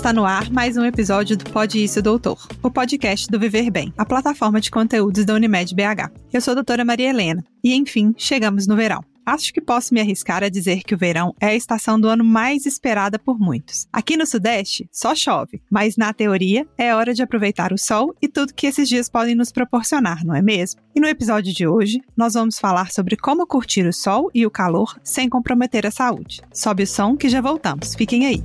Está 0.00 0.14
no 0.14 0.24
ar 0.24 0.50
mais 0.50 0.78
um 0.78 0.84
episódio 0.86 1.36
do 1.36 1.44
Pode 1.50 1.84
Isso 1.84 2.00
Doutor, 2.00 2.48
o 2.62 2.70
podcast 2.70 3.28
do 3.28 3.38
Viver 3.38 3.70
Bem, 3.70 3.92
a 3.98 4.04
plataforma 4.06 4.58
de 4.58 4.70
conteúdos 4.70 5.26
da 5.26 5.34
Unimed 5.34 5.74
BH. 5.74 6.10
Eu 6.32 6.40
sou 6.40 6.52
a 6.52 6.54
doutora 6.54 6.86
Maria 6.86 7.10
Helena 7.10 7.44
e, 7.62 7.74
enfim, 7.74 8.14
chegamos 8.16 8.66
no 8.66 8.74
verão. 8.74 9.04
Acho 9.26 9.52
que 9.52 9.60
posso 9.60 9.92
me 9.92 10.00
arriscar 10.00 10.42
a 10.42 10.48
dizer 10.48 10.84
que 10.84 10.94
o 10.94 10.98
verão 10.98 11.34
é 11.38 11.48
a 11.48 11.54
estação 11.54 12.00
do 12.00 12.08
ano 12.08 12.24
mais 12.24 12.64
esperada 12.64 13.18
por 13.18 13.38
muitos. 13.38 13.86
Aqui 13.92 14.16
no 14.16 14.24
Sudeste, 14.24 14.88
só 14.90 15.14
chove, 15.14 15.60
mas 15.70 15.98
na 15.98 16.14
teoria 16.14 16.66
é 16.78 16.94
hora 16.94 17.12
de 17.12 17.22
aproveitar 17.22 17.70
o 17.70 17.78
sol 17.78 18.14
e 18.22 18.26
tudo 18.26 18.54
que 18.54 18.66
esses 18.66 18.88
dias 18.88 19.06
podem 19.06 19.34
nos 19.34 19.52
proporcionar, 19.52 20.24
não 20.24 20.34
é 20.34 20.40
mesmo? 20.40 20.80
E 20.94 21.00
no 21.00 21.08
episódio 21.08 21.52
de 21.52 21.66
hoje, 21.66 22.00
nós 22.16 22.32
vamos 22.32 22.58
falar 22.58 22.90
sobre 22.90 23.18
como 23.18 23.46
curtir 23.46 23.86
o 23.86 23.92
sol 23.92 24.30
e 24.34 24.46
o 24.46 24.50
calor 24.50 24.98
sem 25.04 25.28
comprometer 25.28 25.86
a 25.86 25.90
saúde. 25.90 26.40
Sobe 26.54 26.84
o 26.84 26.86
som 26.86 27.18
que 27.18 27.28
já 27.28 27.42
voltamos. 27.42 27.94
Fiquem 27.94 28.24
aí. 28.24 28.42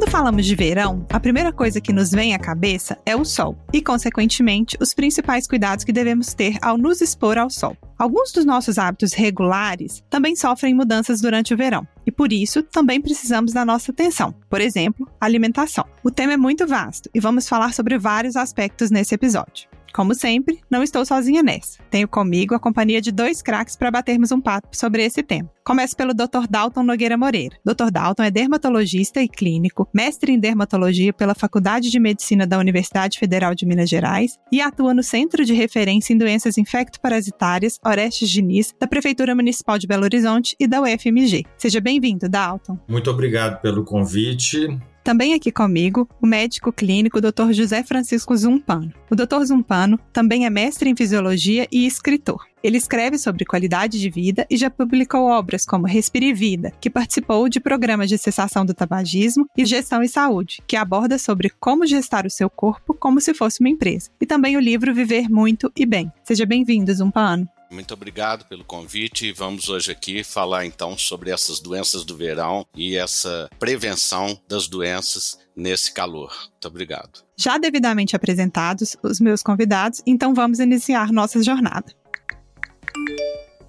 Quando 0.00 0.12
falamos 0.12 0.46
de 0.46 0.56
verão, 0.56 1.04
a 1.12 1.20
primeira 1.20 1.52
coisa 1.52 1.78
que 1.78 1.92
nos 1.92 2.10
vem 2.10 2.34
à 2.34 2.38
cabeça 2.38 2.96
é 3.04 3.14
o 3.14 3.22
sol 3.22 3.54
e, 3.70 3.82
consequentemente, 3.82 4.74
os 4.80 4.94
principais 4.94 5.46
cuidados 5.46 5.84
que 5.84 5.92
devemos 5.92 6.32
ter 6.32 6.56
ao 6.62 6.78
nos 6.78 7.02
expor 7.02 7.36
ao 7.36 7.50
sol. 7.50 7.76
Alguns 7.98 8.32
dos 8.32 8.46
nossos 8.46 8.78
hábitos 8.78 9.12
regulares 9.12 10.02
também 10.08 10.34
sofrem 10.34 10.72
mudanças 10.72 11.20
durante 11.20 11.52
o 11.52 11.56
verão 11.56 11.86
e, 12.06 12.10
por 12.10 12.32
isso, 12.32 12.62
também 12.62 12.98
precisamos 12.98 13.52
da 13.52 13.62
nossa 13.62 13.92
atenção. 13.92 14.34
Por 14.48 14.62
exemplo, 14.62 15.06
alimentação. 15.20 15.84
O 16.02 16.10
tema 16.10 16.32
é 16.32 16.38
muito 16.38 16.66
vasto 16.66 17.10
e 17.14 17.20
vamos 17.20 17.46
falar 17.46 17.74
sobre 17.74 17.98
vários 17.98 18.36
aspectos 18.36 18.90
nesse 18.90 19.14
episódio. 19.14 19.68
Como 19.92 20.14
sempre, 20.14 20.60
não 20.70 20.82
estou 20.82 21.04
sozinha 21.04 21.42
nessa. 21.42 21.82
Tenho 21.90 22.08
comigo 22.08 22.54
a 22.54 22.60
companhia 22.60 23.00
de 23.00 23.10
dois 23.10 23.42
craques 23.42 23.76
para 23.76 23.90
batermos 23.90 24.32
um 24.32 24.40
papo 24.40 24.68
sobre 24.72 25.04
esse 25.04 25.22
tema. 25.22 25.50
Começo 25.64 25.96
pelo 25.96 26.14
Dr. 26.14 26.46
Dalton 26.48 26.82
Nogueira 26.82 27.16
Moreira. 27.16 27.56
Dr. 27.64 27.90
Dalton 27.92 28.22
é 28.22 28.30
dermatologista 28.30 29.20
e 29.22 29.28
clínico, 29.28 29.88
mestre 29.94 30.32
em 30.32 30.38
dermatologia 30.38 31.12
pela 31.12 31.34
Faculdade 31.34 31.90
de 31.90 32.00
Medicina 32.00 32.46
da 32.46 32.58
Universidade 32.58 33.18
Federal 33.18 33.54
de 33.54 33.66
Minas 33.66 33.88
Gerais 33.88 34.36
e 34.50 34.60
atua 34.60 34.94
no 34.94 35.02
Centro 35.02 35.44
de 35.44 35.52
Referência 35.52 36.12
em 36.12 36.18
Doenças 36.18 36.58
Infecto-Parasitárias 36.58 37.78
Orestes 37.84 38.30
Diniz, 38.30 38.74
da 38.80 38.86
Prefeitura 38.86 39.34
Municipal 39.34 39.78
de 39.78 39.86
Belo 39.86 40.04
Horizonte 40.04 40.56
e 40.58 40.66
da 40.66 40.80
UFMG. 40.82 41.44
Seja 41.56 41.80
bem-vindo, 41.80 42.28
Dalton. 42.28 42.78
Muito 42.88 43.10
obrigado 43.10 43.60
pelo 43.60 43.84
convite. 43.84 44.68
Também 45.02 45.34
aqui 45.34 45.50
comigo, 45.50 46.08
o 46.20 46.26
médico 46.26 46.72
clínico 46.72 47.20
Dr. 47.20 47.52
José 47.52 47.82
Francisco 47.82 48.36
Zumpano. 48.36 48.92
O 49.10 49.16
Dr. 49.16 49.42
Zumpano 49.44 49.98
também 50.12 50.44
é 50.44 50.50
mestre 50.50 50.90
em 50.90 50.96
fisiologia 50.96 51.66
e 51.72 51.86
escritor. 51.86 52.44
Ele 52.62 52.76
escreve 52.76 53.18
sobre 53.18 53.46
qualidade 53.46 53.98
de 53.98 54.10
vida 54.10 54.46
e 54.50 54.56
já 54.56 54.68
publicou 54.68 55.22
obras 55.30 55.64
como 55.64 55.86
Respire 55.86 56.34
Vida, 56.34 56.72
que 56.78 56.90
participou 56.90 57.48
de 57.48 57.58
programas 57.58 58.08
de 58.10 58.18
cessação 58.18 58.66
do 58.66 58.74
tabagismo 58.74 59.46
e 59.56 59.64
Gestão 59.64 60.02
e 60.02 60.08
Saúde, 60.08 60.62
que 60.66 60.76
aborda 60.76 61.18
sobre 61.18 61.50
como 61.58 61.86
gestar 61.86 62.26
o 62.26 62.30
seu 62.30 62.50
corpo 62.50 62.92
como 62.92 63.20
se 63.20 63.32
fosse 63.32 63.60
uma 63.60 63.70
empresa. 63.70 64.10
E 64.20 64.26
também 64.26 64.56
o 64.56 64.60
livro 64.60 64.94
Viver 64.94 65.30
Muito 65.30 65.72
e 65.74 65.86
Bem. 65.86 66.12
Seja 66.22 66.44
bem-vindo, 66.44 66.92
Zumpano. 66.92 67.48
Muito 67.70 67.94
obrigado 67.94 68.44
pelo 68.46 68.64
convite 68.64 69.32
vamos 69.32 69.68
hoje 69.68 69.92
aqui 69.92 70.24
falar 70.24 70.66
então 70.66 70.98
sobre 70.98 71.30
essas 71.30 71.60
doenças 71.60 72.04
do 72.04 72.16
verão 72.16 72.66
e 72.74 72.96
essa 72.96 73.48
prevenção 73.58 74.38
das 74.48 74.66
doenças 74.66 75.38
nesse 75.54 75.92
calor. 75.92 76.34
Muito 76.50 76.66
obrigado. 76.68 77.24
Já 77.36 77.58
devidamente 77.58 78.16
apresentados 78.16 78.96
os 79.02 79.20
meus 79.20 79.42
convidados, 79.42 80.02
então 80.06 80.34
vamos 80.34 80.58
iniciar 80.58 81.12
nossa 81.12 81.42
jornada. 81.42 81.94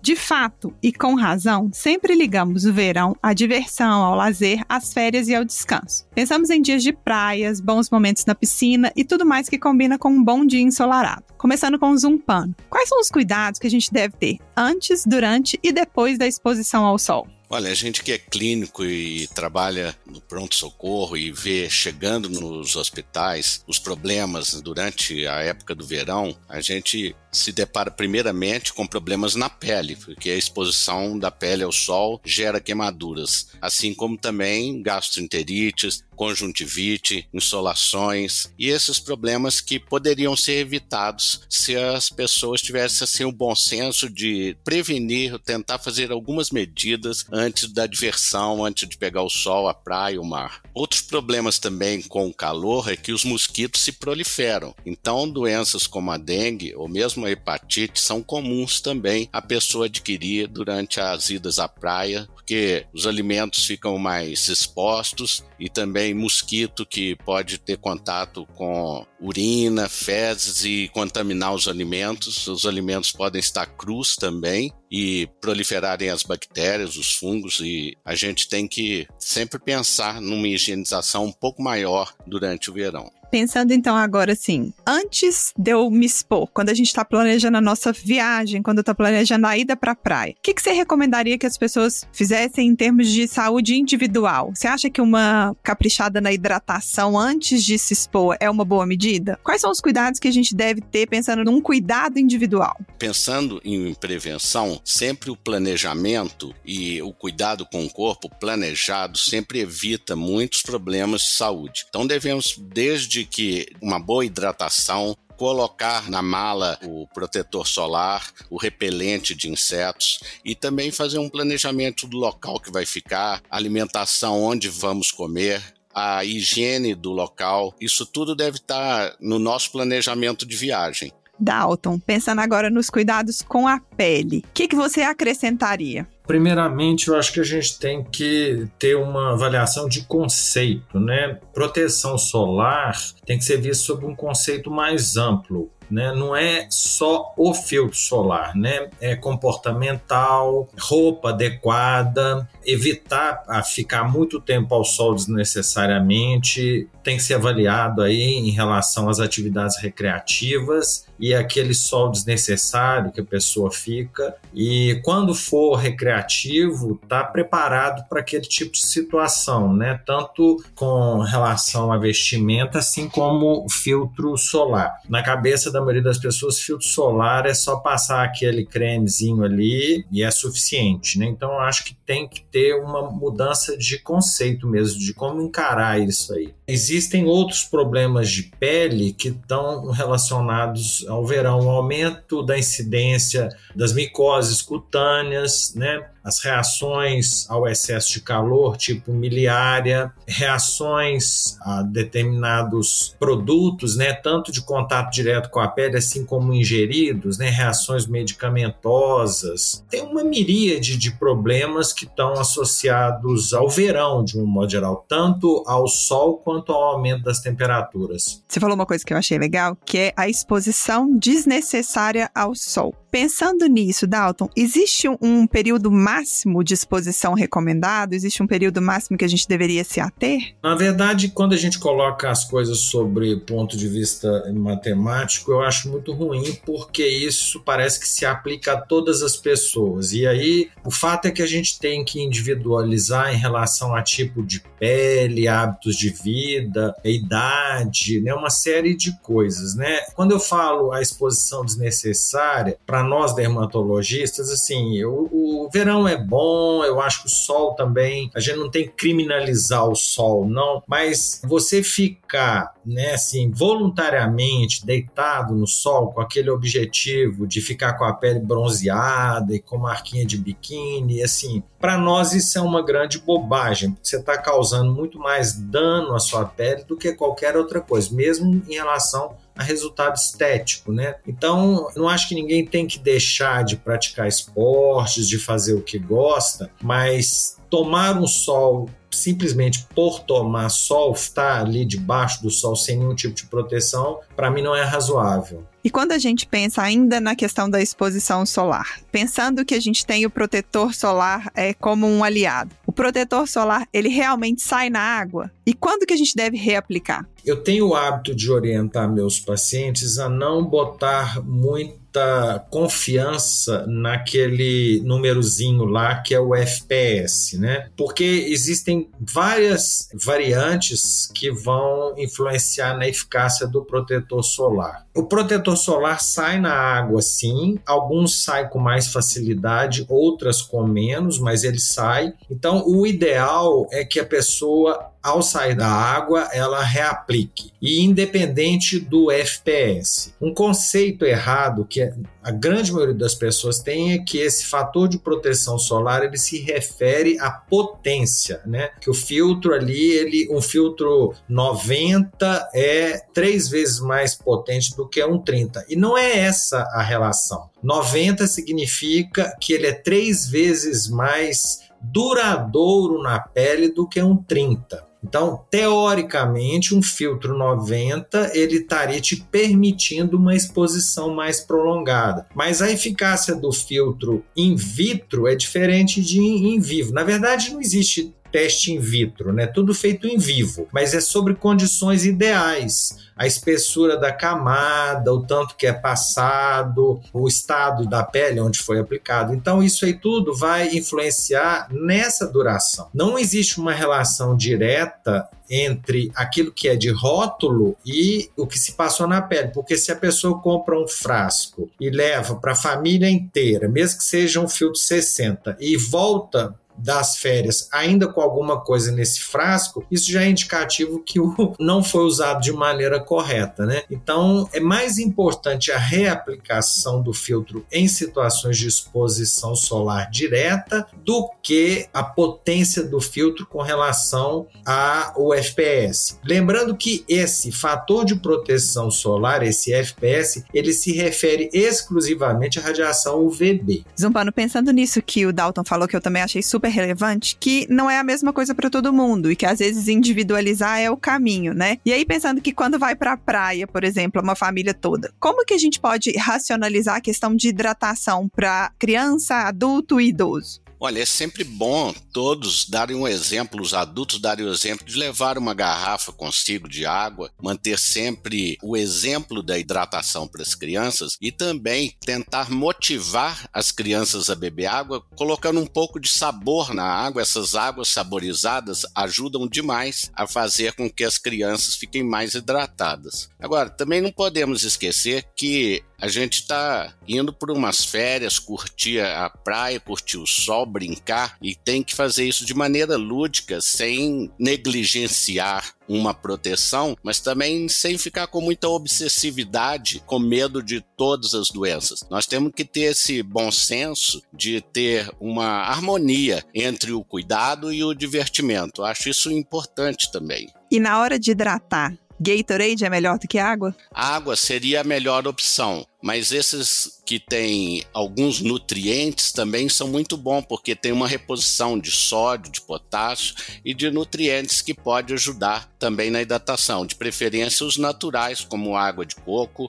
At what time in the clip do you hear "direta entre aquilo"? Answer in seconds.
394.56-396.72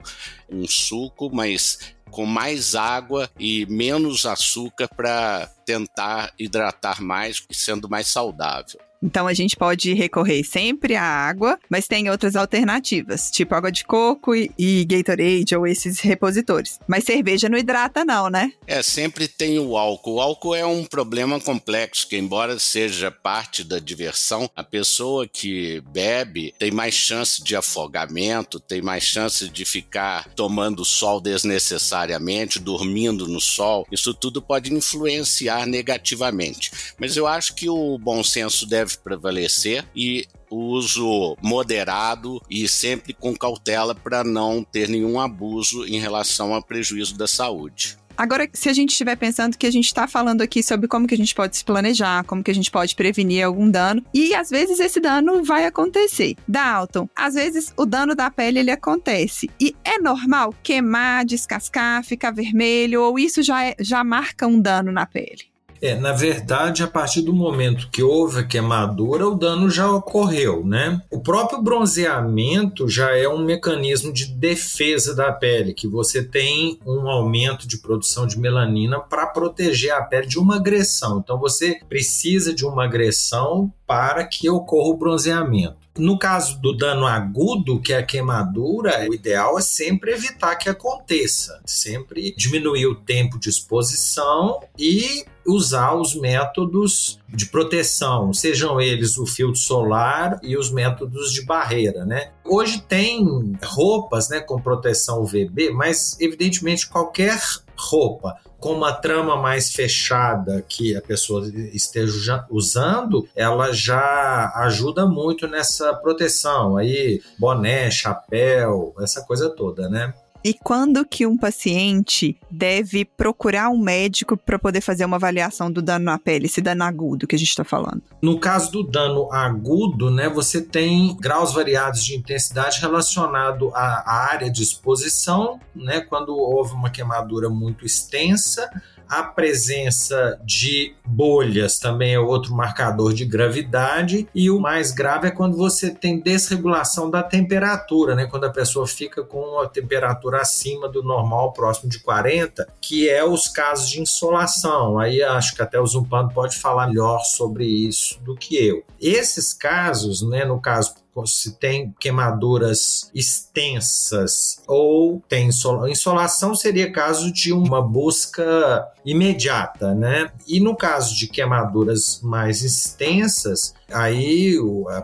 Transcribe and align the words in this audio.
um 0.50 0.68
suco, 0.68 1.30
mas 1.34 1.78
com 2.10 2.26
mais 2.26 2.74
água 2.74 3.30
e 3.38 3.64
menos 3.64 4.26
açúcar 4.26 4.88
para 4.94 5.46
tentar 5.64 6.34
hidratar 6.38 7.00
mais, 7.00 7.42
sendo 7.50 7.88
mais 7.88 8.08
saudável. 8.08 8.78
Então 9.02 9.26
a 9.26 9.34
gente 9.34 9.56
pode 9.56 9.92
recorrer 9.94 10.44
sempre 10.44 10.94
à 10.94 11.02
água, 11.02 11.58
mas 11.68 11.88
tem 11.88 12.08
outras 12.08 12.36
alternativas, 12.36 13.30
tipo 13.30 13.54
água 13.54 13.72
de 13.72 13.84
coco 13.84 14.34
e, 14.34 14.84
Gatorade 14.84 15.56
ou 15.56 15.66
esses 15.66 16.00
repositores. 16.00 16.78
Mas 16.86 17.04
cerveja 17.04 17.48
não 17.48 17.58
hidrata 17.58 18.04
não, 18.04 18.30
né? 18.30 18.52
É, 18.66 18.82
sempre 18.82 19.26
tem 19.26 19.58
o 19.58 19.76
álcool. 19.76 20.14
O 20.14 20.20
álcool 20.20 20.54
é 20.54 20.64
um 20.64 20.84
problema 20.84 21.40
complexo, 21.40 22.06
que 22.06 22.16
embora 22.16 22.58
seja 22.58 23.10
parte 23.10 23.64
da 23.64 23.78
diversão, 23.78 24.48
a 24.54 24.62
pessoa 24.62 25.26
que 25.26 25.82
bebe 25.92 26.54
tem 26.58 26.70
mais 26.70 26.94
chance 26.94 27.42
de 27.42 27.56
afogamento, 27.56 28.60
tem 28.60 28.80
mais 28.80 29.02
chance 29.02 29.48
de 29.48 29.64
ficar 29.64 30.28
tomando 30.34 30.84
sol 30.84 31.20
desnecessariamente, 31.20 32.58
dormindo 32.58 33.26
no 33.26 33.40
sol. 33.40 33.86
Isso 33.90 34.14
tudo 34.14 34.40
pode 34.40 34.72
influenciar 34.72 35.66
negativamente. 35.66 36.70
Mas 36.98 37.16
eu 37.16 37.26
acho 37.26 37.54
que 37.54 37.68
o 37.68 37.98
bom 37.98 38.22
senso 38.22 38.66
deve 38.66 38.91
deve 38.92 38.98
prevalecer 38.98 39.84
e 39.94 40.26
uso 40.50 41.36
moderado 41.42 42.40
e 42.50 42.68
sempre 42.68 43.14
com 43.14 43.34
cautela 43.34 43.94
para 43.94 44.22
não 44.22 44.62
ter 44.62 44.88
nenhum 44.88 45.18
abuso 45.18 45.86
em 45.86 45.98
relação 45.98 46.52
ao 46.54 46.62
prejuízo 46.62 47.16
da 47.16 47.26
saúde. 47.26 47.96
Agora, 48.14 48.46
se 48.52 48.68
a 48.68 48.74
gente 48.74 48.90
estiver 48.90 49.16
pensando 49.16 49.56
que 49.56 49.66
a 49.66 49.70
gente 49.70 49.86
está 49.86 50.06
falando 50.06 50.42
aqui 50.42 50.62
sobre 50.62 50.86
como 50.86 51.06
que 51.06 51.14
a 51.14 51.16
gente 51.16 51.34
pode 51.34 51.56
se 51.56 51.64
planejar, 51.64 52.22
como 52.24 52.44
que 52.44 52.50
a 52.50 52.54
gente 52.54 52.70
pode 52.70 52.94
prevenir 52.94 53.42
algum 53.42 53.70
dano, 53.70 54.04
e 54.12 54.34
às 54.34 54.50
vezes 54.50 54.78
esse 54.78 55.00
dano 55.00 55.42
vai 55.42 55.64
acontecer. 55.64 56.36
Dalton, 56.46 57.08
às 57.16 57.34
vezes 57.34 57.72
o 57.74 57.86
dano 57.86 58.14
da 58.14 58.30
pele 58.30 58.58
ele 58.58 58.70
acontece 58.70 59.48
e 59.58 59.74
é 59.82 59.98
normal 59.98 60.54
queimar, 60.62 61.24
descascar, 61.24 62.04
ficar 62.04 62.32
vermelho, 62.32 63.00
ou 63.00 63.18
isso 63.18 63.42
já, 63.42 63.64
é, 63.64 63.74
já 63.80 64.04
marca 64.04 64.46
um 64.46 64.60
dano 64.60 64.92
na 64.92 65.06
pele? 65.06 65.51
É, 65.82 65.96
na 65.96 66.12
verdade, 66.12 66.84
a 66.84 66.86
partir 66.86 67.22
do 67.22 67.32
momento 67.32 67.88
que 67.90 68.04
houve 68.04 68.38
a 68.38 68.44
queimadura, 68.44 69.26
o 69.26 69.34
dano 69.34 69.68
já 69.68 69.90
ocorreu, 69.90 70.64
né? 70.64 71.02
O 71.10 71.18
próprio 71.18 71.60
bronzeamento 71.60 72.88
já 72.88 73.16
é 73.16 73.28
um 73.28 73.44
mecanismo 73.44 74.12
de 74.12 74.26
defesa 74.26 75.12
da 75.12 75.32
pele, 75.32 75.74
que 75.74 75.88
você 75.88 76.22
tem 76.22 76.78
um 76.86 77.08
aumento 77.10 77.66
de 77.66 77.78
produção 77.78 78.28
de 78.28 78.38
melanina 78.38 79.00
para 79.00 79.26
proteger 79.26 79.92
a 79.92 80.02
pele 80.02 80.28
de 80.28 80.38
uma 80.38 80.54
agressão. 80.54 81.18
Então 81.18 81.36
você 81.36 81.80
precisa 81.88 82.54
de 82.54 82.64
uma 82.64 82.84
agressão 82.84 83.72
para 83.84 84.24
que 84.24 84.48
ocorra 84.48 84.90
o 84.90 84.96
bronzeamento. 84.96 85.81
No 85.96 86.18
caso 86.18 86.58
do 86.60 86.74
dano 86.74 87.06
agudo, 87.06 87.80
que 87.80 87.92
é 87.92 87.98
a 87.98 88.02
queimadura, 88.02 89.06
o 89.08 89.14
ideal 89.14 89.58
é 89.58 89.62
sempre 89.62 90.12
evitar 90.12 90.56
que 90.56 90.68
aconteça, 90.68 91.60
sempre 91.66 92.34
diminuir 92.34 92.86
o 92.86 92.94
tempo 92.94 93.38
de 93.38 93.50
exposição 93.50 94.60
e 94.78 95.24
usar 95.46 95.94
os 95.94 96.14
métodos 96.14 97.20
de 97.28 97.46
proteção, 97.46 98.32
sejam 98.32 98.80
eles 98.80 99.18
o 99.18 99.26
filtro 99.26 99.60
solar 99.60 100.38
e 100.42 100.56
os 100.56 100.70
métodos 100.70 101.32
de 101.32 101.44
barreira, 101.44 102.04
né? 102.04 102.30
Hoje 102.44 102.80
tem 102.80 103.52
roupas, 103.62 104.28
né, 104.28 104.40
com 104.40 104.60
proteção 104.60 105.22
UVB, 105.22 105.70
mas 105.70 106.16
evidentemente 106.20 106.88
qualquer 106.88 107.40
roupa 107.76 108.38
com 108.62 108.74
uma 108.74 108.92
trama 108.92 109.36
mais 109.36 109.72
fechada 109.72 110.64
que 110.68 110.94
a 110.94 111.02
pessoa 111.02 111.44
esteja 111.72 112.46
usando, 112.48 113.28
ela 113.34 113.72
já 113.72 114.52
ajuda 114.54 115.04
muito 115.04 115.48
nessa 115.48 115.92
proteção. 115.92 116.76
Aí, 116.76 117.20
boné, 117.36 117.90
chapéu, 117.90 118.94
essa 119.00 119.20
coisa 119.22 119.50
toda, 119.50 119.88
né? 119.88 120.14
E 120.44 120.52
quando 120.52 121.04
que 121.04 121.24
um 121.24 121.36
paciente 121.36 122.36
deve 122.50 123.04
procurar 123.04 123.70
um 123.70 123.78
médico 123.78 124.36
para 124.36 124.58
poder 124.58 124.80
fazer 124.80 125.04
uma 125.04 125.16
avaliação 125.16 125.70
do 125.70 125.80
dano 125.80 126.06
na 126.06 126.18
pele, 126.18 126.46
esse 126.46 126.60
dano 126.60 126.82
agudo 126.82 127.28
que 127.28 127.36
a 127.36 127.38
gente 127.38 127.50
está 127.50 127.62
falando? 127.62 128.02
No 128.20 128.40
caso 128.40 128.72
do 128.72 128.82
dano 128.82 129.32
agudo, 129.32 130.10
né, 130.10 130.28
você 130.28 130.60
tem 130.60 131.16
graus 131.20 131.52
variados 131.52 132.04
de 132.04 132.16
intensidade 132.16 132.80
relacionado 132.80 133.70
à 133.72 134.30
área 134.32 134.50
de 134.50 134.62
exposição, 134.64 135.60
né, 135.76 136.00
quando 136.00 136.36
houve 136.36 136.72
uma 136.74 136.90
queimadura 136.90 137.48
muito 137.48 137.86
extensa, 137.86 138.68
a 139.12 139.22
presença 139.22 140.40
de 140.42 140.94
bolhas 141.04 141.78
também 141.78 142.14
é 142.14 142.18
outro 142.18 142.54
marcador 142.54 143.12
de 143.12 143.26
gravidade. 143.26 144.26
E 144.34 144.50
o 144.50 144.58
mais 144.58 144.90
grave 144.90 145.28
é 145.28 145.30
quando 145.30 145.54
você 145.54 145.90
tem 145.90 146.18
desregulação 146.18 147.10
da 147.10 147.22
temperatura, 147.22 148.14
né? 148.14 148.24
Quando 148.24 148.44
a 148.44 148.50
pessoa 148.50 148.86
fica 148.86 149.22
com 149.22 149.60
a 149.60 149.68
temperatura 149.68 150.40
acima 150.40 150.88
do 150.88 151.02
normal, 151.02 151.52
próximo 151.52 151.90
de 151.90 151.98
40, 151.98 152.66
que 152.80 153.06
é 153.06 153.22
os 153.22 153.48
casos 153.48 153.90
de 153.90 154.00
insolação. 154.00 154.98
Aí 154.98 155.22
acho 155.22 155.54
que 155.54 155.60
até 155.60 155.78
o 155.78 155.86
Zumpano 155.86 156.32
pode 156.32 156.56
falar 156.56 156.86
melhor 156.86 157.18
sobre 157.18 157.66
isso 157.66 158.18
do 158.22 158.34
que 158.34 158.56
eu. 158.56 158.82
Esses 158.98 159.52
casos, 159.52 160.22
né, 160.22 160.46
no 160.46 160.58
caso 160.58 160.94
se 161.26 161.58
tem 161.58 161.94
queimaduras 162.00 163.10
extensas 163.14 164.62
ou 164.66 165.22
tem 165.28 165.48
insolação. 165.48 165.88
Insolação 165.88 166.54
seria 166.54 166.90
caso 166.90 167.32
de 167.32 167.52
uma 167.52 167.82
busca 167.82 168.88
imediata, 169.04 169.94
né? 169.94 170.30
E 170.46 170.60
no 170.60 170.76
caso 170.76 171.16
de 171.16 171.26
queimaduras 171.26 172.20
mais 172.22 172.62
extensas, 172.62 173.74
aí 173.92 174.56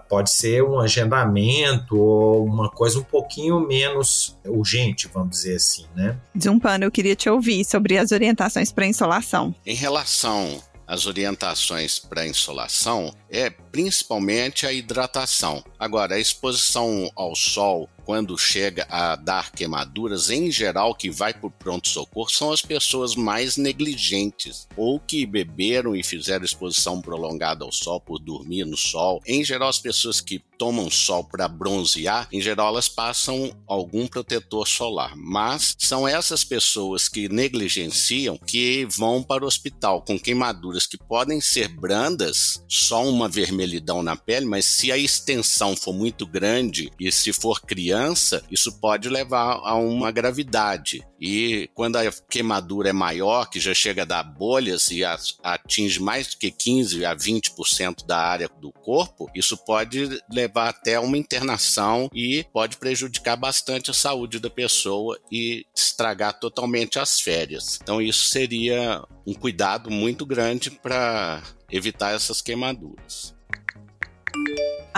pode 0.09 0.31
ser 0.31 0.63
um 0.63 0.79
agendamento 0.79 1.97
ou 1.97 2.45
uma 2.45 2.71
coisa 2.71 2.99
um 2.99 3.05
pouquinho 3.05 3.61
menos 3.61 4.39
urgente, 4.47 5.09
vamos 5.13 5.31
dizer 5.31 5.57
assim, 5.57 5.87
né? 5.95 6.17
Zumpano, 6.41 6.85
eu 6.85 6.91
queria 6.91 7.15
te 7.15 7.29
ouvir 7.29 7.65
sobre 7.65 7.99
as 7.99 8.13
orientações 8.13 8.73
para 8.73 8.87
insolação. 8.87 9.55
Em 9.67 9.75
relação 9.75 10.63
às 10.87 11.05
orientações 11.05 11.99
para 11.99 12.27
insolação, 12.27 13.13
é 13.31 13.51
principalmente 13.79 14.67
a 14.67 14.73
hidratação. 14.73 15.63
Agora, 15.79 16.17
a 16.17 16.19
exposição 16.19 17.09
ao 17.15 17.37
sol 17.37 17.89
quando 18.09 18.39
chega 18.39 18.87
a 18.89 19.17
dar 19.17 19.53
queimaduras, 19.53 20.31
em 20.31 20.51
geral, 20.51 20.95
que 20.95 21.11
vai 21.11 21.35
para 21.35 21.47
o 21.47 21.51
pronto-socorro 21.51 22.31
são 22.31 22.51
as 22.51 22.63
pessoas 22.63 23.15
mais 23.15 23.59
negligentes, 23.59 24.67
ou 24.75 24.99
que 24.99 25.27
beberam 25.27 25.95
e 25.95 26.03
fizeram 26.03 26.43
exposição 26.43 27.03
prolongada 27.03 27.67
ao 27.67 27.71
sol 27.71 28.01
por 28.01 28.19
dormir 28.19 28.65
no 28.65 28.79
sol. 28.79 29.21
Em 29.27 29.45
geral, 29.45 29.69
as 29.69 29.79
pessoas 29.79 30.23
que 30.23 30.43
tomam 30.57 30.91
sol 30.91 31.23
para 31.23 31.47
bronzear, 31.47 32.27
em 32.33 32.41
geral, 32.41 32.69
elas 32.69 32.89
passam 32.89 33.55
algum 33.67 34.07
protetor 34.07 34.67
solar. 34.67 35.15
Mas 35.15 35.77
são 35.79 36.09
essas 36.09 36.43
pessoas 36.43 37.11
que 37.11 37.29
negligenciam 37.29 38.39
que 38.39 38.87
vão 38.87 39.23
para 39.23 39.45
o 39.45 39.47
hospital 39.47 40.01
com 40.01 40.19
queimaduras 40.19 40.87
que 40.87 40.97
podem 40.97 41.43
ser 41.43 41.69
brandas, 41.69 42.65
só 42.67 43.07
uma 43.07 43.29
vermelha 43.29 43.68
vermelhidão 43.69 44.03
na 44.03 44.17
pele, 44.17 44.47
mas 44.47 44.65
se 44.65 44.91
a 44.91 44.97
extensão 44.97 45.77
for 45.77 45.93
muito 45.93 46.27
grande 46.27 46.91
e 46.99 47.13
se 47.13 47.33
for 47.33 47.61
criança, 47.61 48.43
isso 48.51 48.73
pode 48.81 49.09
levar 49.09 49.61
a 49.63 49.75
uma 49.75 50.11
gravidade. 50.11 51.07
E 51.21 51.69
quando 51.75 51.97
a 51.97 52.11
queimadura 52.31 52.91
é 52.91 52.93
maior, 52.93 53.51
que 53.51 53.61
já 53.61 53.75
chega 53.75 54.03
a 54.03 54.07
dar 54.07 54.23
bolhas 54.23 54.89
e 54.89 55.03
atinge 55.43 56.01
mais 56.01 56.29
do 56.29 56.37
que 56.37 56.51
15 56.51 57.05
a 57.05 57.15
20% 57.15 58.07
da 58.07 58.19
área 58.19 58.49
do 58.61 58.73
corpo, 58.73 59.29
isso 59.35 59.57
pode 59.57 60.21
levar 60.31 60.69
até 60.69 60.99
uma 60.99 61.19
internação 61.19 62.09
e 62.15 62.45
pode 62.53 62.77
prejudicar 62.77 63.37
bastante 63.37 63.91
a 63.91 63.95
saúde 63.95 64.39
da 64.39 64.49
pessoa 64.49 65.19
e 65.31 65.67
estragar 65.75 66.39
totalmente 66.39 66.99
as 66.99 67.21
férias. 67.21 67.79
Então, 67.83 68.01
isso 68.01 68.27
seria 68.27 69.03
um 69.27 69.35
cuidado 69.35 69.91
muito 69.91 70.25
grande 70.25 70.71
para 70.71 71.43
evitar 71.71 72.15
essas 72.15 72.41
queimaduras. 72.41 73.38